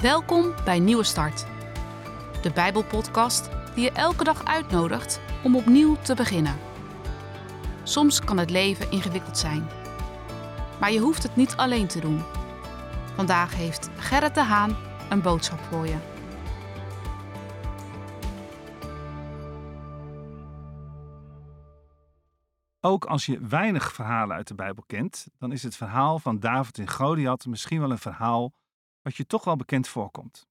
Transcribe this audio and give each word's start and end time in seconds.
Welkom 0.00 0.54
bij 0.64 0.78
Nieuwe 0.78 1.04
Start, 1.04 1.46
de 2.42 2.50
Bijbelpodcast 2.54 3.50
die 3.74 3.84
je 3.84 3.92
elke 3.92 4.24
dag 4.24 4.44
uitnodigt 4.44 5.20
om 5.44 5.56
opnieuw 5.56 5.96
te 5.96 6.14
beginnen. 6.14 6.58
Soms 7.82 8.20
kan 8.20 8.38
het 8.38 8.50
leven 8.50 8.90
ingewikkeld 8.90 9.38
zijn, 9.38 9.68
maar 10.80 10.92
je 10.92 10.98
hoeft 10.98 11.22
het 11.22 11.36
niet 11.36 11.56
alleen 11.56 11.86
te 11.86 12.00
doen. 12.00 12.22
Vandaag 13.14 13.54
heeft 13.54 13.90
Gerrit 13.96 14.34
de 14.34 14.42
Haan 14.42 14.76
een 15.10 15.22
boodschap 15.22 15.60
voor 15.60 15.86
je. 15.86 15.96
Ook 22.80 23.04
als 23.04 23.26
je 23.26 23.38
weinig 23.40 23.92
verhalen 23.92 24.36
uit 24.36 24.48
de 24.48 24.54
Bijbel 24.54 24.84
kent, 24.86 25.26
dan 25.38 25.52
is 25.52 25.62
het 25.62 25.76
verhaal 25.76 26.18
van 26.18 26.38
David 26.38 26.78
en 26.78 26.88
Goliath 26.88 27.46
misschien 27.46 27.80
wel 27.80 27.90
een 27.90 27.98
verhaal 27.98 28.52
wat 29.10 29.18
je 29.18 29.26
toch 29.26 29.44
wel 29.44 29.56
bekend 29.56 29.88
voorkomt. 29.88 30.48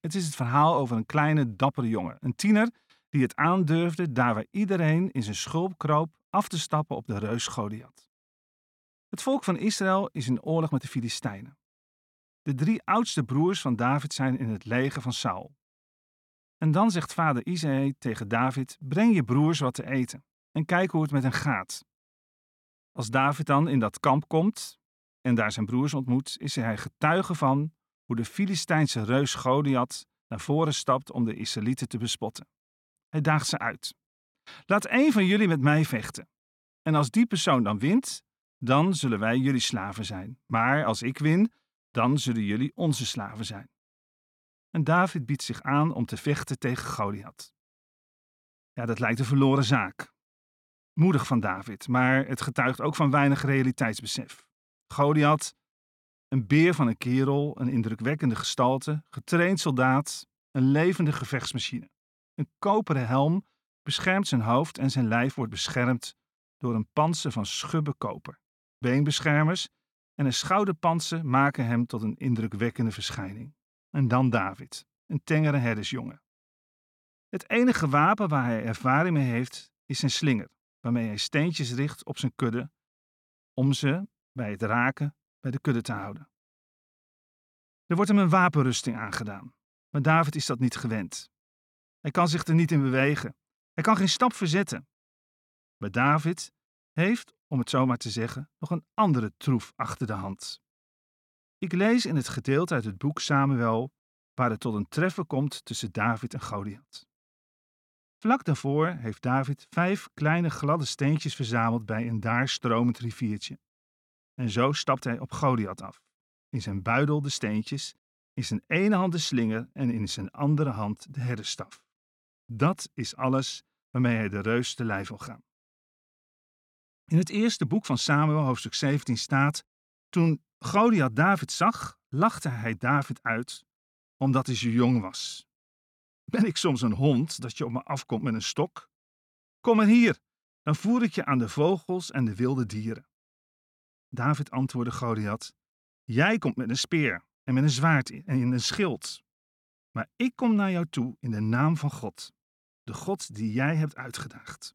Het 0.00 0.14
is 0.14 0.24
het 0.24 0.34
verhaal 0.34 0.74
over 0.74 0.96
een 0.96 1.06
kleine, 1.06 1.56
dappere 1.56 1.88
jongen, 1.88 2.16
een 2.20 2.34
tiener 2.34 2.70
die 3.08 3.22
het 3.22 3.36
aandurfde 3.36 4.12
daar 4.12 4.34
waar 4.34 4.46
iedereen 4.50 5.10
in 5.10 5.22
zijn 5.22 5.34
schulp 5.34 5.78
kroop 5.78 6.16
af 6.30 6.48
te 6.48 6.58
stappen 6.58 6.96
op 6.96 7.06
de 7.06 7.18
reus 7.18 7.46
Goliath. 7.46 8.10
Het 9.08 9.22
volk 9.22 9.44
van 9.44 9.58
Israël 9.58 10.08
is 10.12 10.26
in 10.26 10.42
oorlog 10.42 10.70
met 10.70 10.82
de 10.82 10.88
Filistijnen. 10.88 11.58
De 12.42 12.54
drie 12.54 12.82
oudste 12.82 13.24
broers 13.24 13.60
van 13.60 13.76
David 13.76 14.12
zijn 14.12 14.38
in 14.38 14.48
het 14.48 14.64
leger 14.64 15.02
van 15.02 15.12
Saul. 15.12 15.56
En 16.58 16.70
dan 16.70 16.90
zegt 16.90 17.14
vader 17.14 17.46
Isaïe 17.46 17.94
tegen 17.98 18.28
David: 18.28 18.76
Breng 18.80 19.14
je 19.14 19.24
broers 19.24 19.58
wat 19.58 19.74
te 19.74 19.86
eten 19.86 20.24
en 20.52 20.64
kijk 20.64 20.90
hoe 20.90 21.02
het 21.02 21.10
met 21.10 21.22
hen 21.22 21.32
gaat. 21.32 21.84
Als 22.92 23.08
David 23.10 23.46
dan 23.46 23.68
in 23.68 23.78
dat 23.78 24.00
kamp 24.00 24.28
komt 24.28 24.78
en 25.20 25.34
daar 25.34 25.52
zijn 25.52 25.66
broers 25.66 25.94
ontmoet, 25.94 26.36
is 26.38 26.54
hij 26.54 26.76
getuige 26.76 27.34
van 27.34 27.72
hoe 28.04 28.16
de 28.16 28.24
Filistijnse 28.24 29.04
reus 29.04 29.34
Goliath 29.34 30.06
naar 30.28 30.40
voren 30.40 30.74
stapt 30.74 31.10
om 31.10 31.24
de 31.24 31.34
Israëlieten 31.34 31.88
te 31.88 31.98
bespotten. 31.98 32.48
Hij 33.08 33.20
daagt 33.20 33.46
ze 33.46 33.58
uit. 33.58 33.94
Laat 34.66 34.84
één 34.84 35.12
van 35.12 35.26
jullie 35.26 35.48
met 35.48 35.60
mij 35.60 35.84
vechten. 35.84 36.28
En 36.82 36.94
als 36.94 37.10
die 37.10 37.26
persoon 37.26 37.62
dan 37.62 37.78
wint, 37.78 38.22
dan 38.58 38.94
zullen 38.94 39.18
wij 39.18 39.36
jullie 39.36 39.60
slaven 39.60 40.04
zijn. 40.04 40.38
Maar 40.46 40.84
als 40.84 41.02
ik 41.02 41.18
win, 41.18 41.52
dan 41.90 42.18
zullen 42.18 42.42
jullie 42.42 42.72
onze 42.74 43.06
slaven 43.06 43.44
zijn. 43.44 43.68
En 44.70 44.84
David 44.84 45.26
biedt 45.26 45.42
zich 45.42 45.62
aan 45.62 45.92
om 45.92 46.04
te 46.04 46.16
vechten 46.16 46.58
tegen 46.58 46.88
Goliath. 46.90 47.54
Ja, 48.72 48.86
dat 48.86 48.98
lijkt 48.98 49.18
een 49.18 49.24
verloren 49.24 49.64
zaak. 49.64 50.12
Moedig 50.92 51.26
van 51.26 51.40
David, 51.40 51.88
maar 51.88 52.26
het 52.26 52.40
getuigt 52.40 52.80
ook 52.80 52.94
van 52.94 53.10
weinig 53.10 53.42
realiteitsbesef. 53.42 54.46
Goliath, 54.86 55.54
een 56.34 56.46
beer 56.46 56.74
van 56.74 56.86
een 56.86 56.96
kerel, 56.96 57.60
een 57.60 57.68
indrukwekkende 57.68 58.36
gestalte, 58.36 59.02
getraind 59.10 59.60
soldaat, 59.60 60.26
een 60.50 60.70
levende 60.70 61.12
gevechtsmachine. 61.12 61.90
Een 62.34 62.50
koperen 62.58 63.06
helm 63.06 63.46
beschermt 63.82 64.28
zijn 64.28 64.40
hoofd 64.40 64.78
en 64.78 64.90
zijn 64.90 65.08
lijf 65.08 65.34
wordt 65.34 65.50
beschermd 65.50 66.16
door 66.58 66.74
een 66.74 66.88
panzer 66.92 67.32
van 67.32 67.46
schubbe 67.46 67.94
koper. 67.94 68.40
Beenbeschermers 68.78 69.68
en 70.14 70.26
een 70.26 70.32
schouderpanzer 70.32 71.26
maken 71.26 71.66
hem 71.66 71.86
tot 71.86 72.02
een 72.02 72.16
indrukwekkende 72.16 72.90
verschijning. 72.90 73.54
En 73.90 74.08
dan 74.08 74.30
David, 74.30 74.86
een 75.06 75.24
tengere 75.24 75.56
herdersjongen. 75.56 76.22
Het 77.28 77.50
enige 77.50 77.88
wapen 77.88 78.28
waar 78.28 78.44
hij 78.44 78.64
ervaring 78.64 79.16
mee 79.16 79.30
heeft, 79.30 79.70
is 79.86 79.98
zijn 79.98 80.10
slinger, 80.10 80.48
waarmee 80.80 81.06
hij 81.06 81.16
steentjes 81.16 81.72
richt 81.74 82.04
op 82.04 82.18
zijn 82.18 82.32
kudde, 82.34 82.70
om 83.52 83.72
ze, 83.72 84.08
bij 84.32 84.50
het 84.50 84.62
raken, 84.62 85.14
bij 85.44 85.52
de 85.52 85.60
kudde 85.60 85.82
te 85.82 85.92
houden. 85.92 86.28
Er 87.86 87.96
wordt 87.96 88.10
hem 88.10 88.20
een 88.20 88.28
wapenrusting 88.28 88.96
aangedaan, 88.96 89.54
maar 89.88 90.02
David 90.02 90.34
is 90.34 90.46
dat 90.46 90.58
niet 90.58 90.76
gewend. 90.76 91.30
Hij 92.00 92.10
kan 92.10 92.28
zich 92.28 92.44
er 92.44 92.54
niet 92.54 92.72
in 92.72 92.82
bewegen. 92.82 93.36
Hij 93.72 93.84
kan 93.84 93.96
geen 93.96 94.08
stap 94.08 94.32
verzetten. 94.32 94.88
Maar 95.76 95.90
David 95.90 96.52
heeft, 96.92 97.34
om 97.46 97.58
het 97.58 97.70
zo 97.70 97.86
maar 97.86 97.96
te 97.96 98.10
zeggen, 98.10 98.50
nog 98.58 98.70
een 98.70 98.86
andere 98.94 99.32
troef 99.36 99.72
achter 99.76 100.06
de 100.06 100.12
hand. 100.12 100.60
Ik 101.58 101.72
lees 101.72 102.06
in 102.06 102.16
het 102.16 102.28
gedeelte 102.28 102.74
uit 102.74 102.84
het 102.84 102.98
boek 102.98 103.20
Samuel 103.20 103.92
waar 104.34 104.50
het 104.50 104.60
tot 104.60 104.74
een 104.74 104.88
treffen 104.88 105.26
komt 105.26 105.64
tussen 105.64 105.92
David 105.92 106.34
en 106.34 106.42
Goliath. 106.42 107.06
Vlak 108.18 108.44
daarvoor 108.44 108.88
heeft 108.88 109.22
David 109.22 109.66
vijf 109.70 110.08
kleine 110.14 110.50
gladde 110.50 110.84
steentjes 110.84 111.34
verzameld 111.34 111.86
bij 111.86 112.08
een 112.08 112.20
daar 112.20 112.48
stromend 112.48 112.98
riviertje. 112.98 113.58
En 114.34 114.50
zo 114.50 114.72
stapt 114.72 115.04
hij 115.04 115.18
op 115.18 115.32
Goliath 115.32 115.82
af. 115.82 116.02
In 116.48 116.62
zijn 116.62 116.82
buidel 116.82 117.22
de 117.22 117.28
steentjes, 117.28 117.94
in 118.32 118.44
zijn 118.44 118.62
ene 118.66 118.96
hand 118.96 119.12
de 119.12 119.18
slinger 119.18 119.68
en 119.72 119.90
in 119.90 120.08
zijn 120.08 120.30
andere 120.30 120.70
hand 120.70 121.14
de 121.14 121.20
herderstaf. 121.20 121.84
Dat 122.46 122.90
is 122.94 123.16
alles 123.16 123.62
waarmee 123.90 124.16
hij 124.16 124.28
de 124.28 124.40
reus 124.40 124.74
te 124.74 124.84
lijf 124.84 125.08
wil 125.08 125.18
gaan. 125.18 125.42
In 127.06 127.18
het 127.18 127.28
eerste 127.28 127.66
boek 127.66 127.84
van 127.84 127.98
Samuel, 127.98 128.44
hoofdstuk 128.44 128.74
17, 128.74 129.18
staat: 129.18 129.64
Toen 130.08 130.44
Goliath 130.58 131.16
David 131.16 131.52
zag, 131.52 131.98
lachte 132.08 132.48
hij 132.48 132.76
David 132.76 133.22
uit, 133.22 133.64
omdat 134.16 134.46
hij 134.46 134.56
zo 134.56 134.68
jong 134.68 135.00
was. 135.00 135.46
Ben 136.24 136.44
ik 136.44 136.56
soms 136.56 136.82
een 136.82 136.92
hond 136.92 137.40
dat 137.40 137.58
je 137.58 137.64
op 137.64 137.72
me 137.72 137.82
afkomt 137.82 138.22
met 138.22 138.34
een 138.34 138.42
stok? 138.42 138.90
Kom 139.60 139.76
maar 139.76 139.86
hier, 139.86 140.18
dan 140.62 140.76
voer 140.76 141.02
ik 141.02 141.14
je 141.14 141.24
aan 141.24 141.38
de 141.38 141.48
vogels 141.48 142.10
en 142.10 142.24
de 142.24 142.34
wilde 142.34 142.66
dieren. 142.66 143.06
David 144.14 144.50
antwoordde 144.50 144.92
Goliath: 144.92 145.54
Jij 146.02 146.38
komt 146.38 146.56
met 146.56 146.68
een 146.68 146.76
speer 146.76 147.24
en 147.42 147.54
met 147.54 147.62
een 147.62 147.70
zwaard 147.70 148.10
en 148.10 148.24
in 148.24 148.52
een 148.52 148.60
schild. 148.60 149.22
Maar 149.90 150.08
ik 150.16 150.36
kom 150.36 150.54
naar 150.54 150.70
jou 150.70 150.86
toe 150.90 151.16
in 151.20 151.30
de 151.30 151.40
naam 151.40 151.76
van 151.76 151.90
God, 151.90 152.32
de 152.82 152.94
God 152.94 153.34
die 153.34 153.52
jij 153.52 153.76
hebt 153.76 153.96
uitgedaagd. 153.96 154.74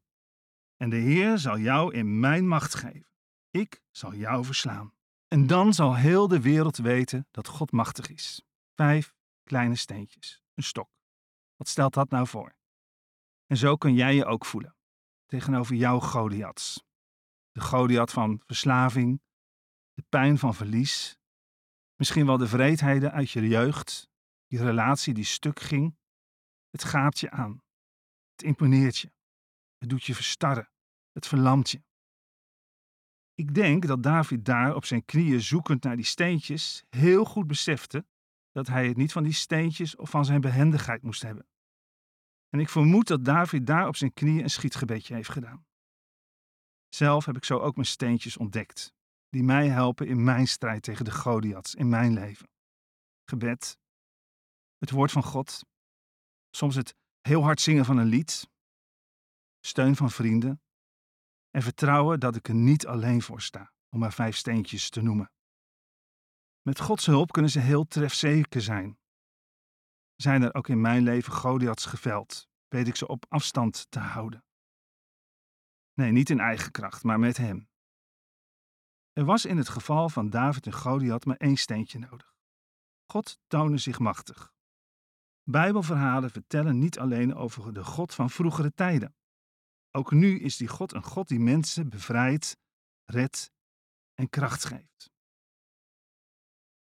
En 0.76 0.90
de 0.90 0.96
Heer 0.96 1.38
zal 1.38 1.58
jou 1.58 1.94
in 1.94 2.20
mijn 2.20 2.48
macht 2.48 2.74
geven. 2.74 3.10
Ik 3.50 3.82
zal 3.90 4.14
jou 4.14 4.44
verslaan. 4.44 4.92
En 5.28 5.46
dan 5.46 5.74
zal 5.74 5.96
heel 5.96 6.28
de 6.28 6.40
wereld 6.40 6.76
weten 6.76 7.26
dat 7.30 7.48
God 7.48 7.72
machtig 7.72 8.10
is. 8.10 8.46
Vijf 8.74 9.14
kleine 9.42 9.76
steentjes, 9.76 10.42
een 10.54 10.62
stok. 10.62 10.90
Wat 11.56 11.68
stelt 11.68 11.94
dat 11.94 12.10
nou 12.10 12.26
voor? 12.26 12.54
En 13.46 13.56
zo 13.56 13.76
kun 13.76 13.94
jij 13.94 14.14
je 14.14 14.24
ook 14.24 14.44
voelen 14.44 14.74
tegenover 15.26 15.74
jouw 15.74 16.00
Goliaths. 16.00 16.84
De 17.52 17.60
Goliath 17.60 18.10
van 18.10 18.42
verslaving, 18.46 19.22
de 20.00 20.06
pijn 20.08 20.38
van 20.38 20.54
verlies, 20.54 21.18
misschien 21.96 22.26
wel 22.26 22.38
de 22.38 22.46
vreedheden 22.46 23.12
uit 23.12 23.30
je 23.30 23.48
jeugd, 23.48 24.10
die 24.46 24.58
relatie 24.58 25.14
die 25.14 25.24
stuk 25.24 25.60
ging. 25.60 25.96
Het 26.70 26.84
gaat 26.84 27.18
je 27.20 27.30
aan. 27.30 27.62
Het 28.32 28.42
imponeert 28.42 28.98
je. 28.98 29.12
Het 29.78 29.88
doet 29.88 30.04
je 30.04 30.14
verstarren. 30.14 30.70
Het 31.12 31.26
verlamt 31.26 31.70
je. 31.70 31.82
Ik 33.34 33.54
denk 33.54 33.86
dat 33.86 34.02
David 34.02 34.44
daar 34.44 34.74
op 34.74 34.84
zijn 34.84 35.04
knieën 35.04 35.40
zoekend 35.40 35.82
naar 35.82 35.96
die 35.96 36.04
steentjes 36.04 36.84
heel 36.88 37.24
goed 37.24 37.46
besefte 37.46 38.06
dat 38.50 38.66
hij 38.66 38.88
het 38.88 38.96
niet 38.96 39.12
van 39.12 39.22
die 39.22 39.32
steentjes 39.32 39.96
of 39.96 40.10
van 40.10 40.24
zijn 40.24 40.40
behendigheid 40.40 41.02
moest 41.02 41.22
hebben. 41.22 41.46
En 42.48 42.60
ik 42.60 42.68
vermoed 42.68 43.06
dat 43.06 43.24
David 43.24 43.66
daar 43.66 43.86
op 43.86 43.96
zijn 43.96 44.12
knieën 44.12 44.42
een 44.42 44.50
schietgebedje 44.50 45.14
heeft 45.14 45.30
gedaan. 45.30 45.66
Zelf 46.88 47.24
heb 47.24 47.36
ik 47.36 47.44
zo 47.44 47.58
ook 47.58 47.74
mijn 47.74 47.86
steentjes 47.86 48.36
ontdekt, 48.36 48.94
die 49.30 49.42
mij 49.42 49.68
helpen 49.68 50.06
in 50.06 50.24
mijn 50.24 50.48
strijd 50.48 50.82
tegen 50.82 51.04
de 51.04 51.12
Goliaths 51.12 51.74
in 51.74 51.88
mijn 51.88 52.12
leven. 52.12 52.48
Gebed, 53.24 53.78
het 54.78 54.90
woord 54.90 55.12
van 55.12 55.22
God, 55.22 55.64
soms 56.50 56.74
het 56.74 56.94
heel 57.20 57.42
hard 57.42 57.60
zingen 57.60 57.84
van 57.84 57.96
een 57.96 58.06
lied, 58.06 58.50
steun 59.60 59.96
van 59.96 60.10
vrienden 60.10 60.62
en 61.50 61.62
vertrouwen 61.62 62.20
dat 62.20 62.36
ik 62.36 62.48
er 62.48 62.54
niet 62.54 62.86
alleen 62.86 63.22
voor 63.22 63.40
sta, 63.40 63.72
om 63.88 63.98
maar 63.98 64.12
vijf 64.12 64.36
steentjes 64.36 64.90
te 64.90 65.02
noemen. 65.02 65.32
Met 66.62 66.80
Gods 66.80 67.06
hulp 67.06 67.32
kunnen 67.32 67.50
ze 67.50 67.60
heel 67.60 67.86
trefzeker 67.86 68.62
zijn. 68.62 68.98
Zijn 70.16 70.42
er 70.42 70.54
ook 70.54 70.68
in 70.68 70.80
mijn 70.80 71.02
leven 71.02 71.32
Goliaths 71.32 71.84
geveld, 71.84 72.48
weet 72.68 72.88
ik 72.88 72.96
ze 72.96 73.06
op 73.06 73.26
afstand 73.28 73.90
te 73.90 73.98
houden. 73.98 74.44
Nee, 75.94 76.12
niet 76.12 76.30
in 76.30 76.40
eigen 76.40 76.70
kracht, 76.70 77.02
maar 77.02 77.18
met 77.18 77.36
hem. 77.36 77.69
Er 79.20 79.26
was 79.26 79.44
in 79.44 79.56
het 79.56 79.68
geval 79.68 80.08
van 80.08 80.30
David 80.30 80.66
en 80.66 80.72
Goliath 80.72 81.24
maar 81.24 81.36
één 81.36 81.56
steentje 81.56 81.98
nodig. 81.98 82.34
God 83.06 83.38
toonde 83.46 83.78
zich 83.78 83.98
machtig. 83.98 84.52
Bijbelverhalen 85.42 86.30
vertellen 86.30 86.78
niet 86.78 86.98
alleen 86.98 87.34
over 87.34 87.72
de 87.72 87.84
God 87.84 88.14
van 88.14 88.30
vroegere 88.30 88.74
tijden. 88.74 89.14
Ook 89.90 90.10
nu 90.10 90.38
is 90.38 90.56
die 90.56 90.68
God 90.68 90.92
een 90.92 91.02
God 91.02 91.28
die 91.28 91.38
mensen 91.38 91.88
bevrijdt, 91.88 92.56
redt 93.04 93.52
en 94.14 94.28
kracht 94.28 94.64
geeft. 94.64 95.10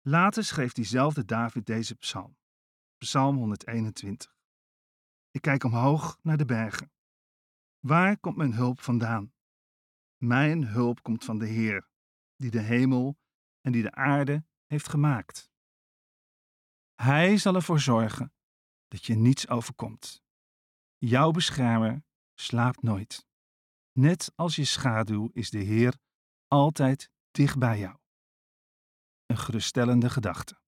Later 0.02 0.44
schreef 0.44 0.74
diezelfde 0.74 1.26
David 1.26 1.66
deze 1.66 1.96
psalm, 1.96 2.38
Psalm 2.98 3.38
121. 3.38 4.36
Ik 5.32 5.42
kijk 5.42 5.64
omhoog 5.64 6.18
naar 6.22 6.38
de 6.38 6.46
bergen. 6.46 6.92
Waar 7.80 8.20
komt 8.20 8.38
mijn 8.38 8.54
hulp 8.54 8.82
vandaan? 8.82 9.34
Mijn 10.18 10.64
hulp 10.68 11.02
komt 11.02 11.26
van 11.26 11.38
de 11.38 11.48
Heer, 11.48 11.89
die 12.40 12.52
de 12.52 12.62
hemel 12.62 13.18
en 13.62 13.72
die 13.72 13.82
de 13.82 13.92
aarde 13.92 14.46
heeft 14.66 14.90
gemaakt. 14.90 15.52
Hij 16.96 17.38
zal 17.38 17.56
ervoor 17.56 17.80
zorgen 17.80 18.34
dat 18.88 19.06
je 19.06 19.16
niets 19.16 19.48
overkomt. 19.48 20.24
Jouw 20.98 21.32
beschermer 21.32 22.04
slaapt 22.34 22.82
nooit. 22.82 23.28
Net 23.92 24.32
als 24.36 24.56
je 24.56 24.66
schaduw 24.66 25.30
is 25.34 25.50
de 25.50 25.60
Heer 25.60 25.98
altijd 26.48 27.12
dicht 27.32 27.58
bij 27.60 27.80
jou. 27.80 27.98
Een 29.26 29.38
geruststellende 29.38 30.10
gedachte. 30.10 30.62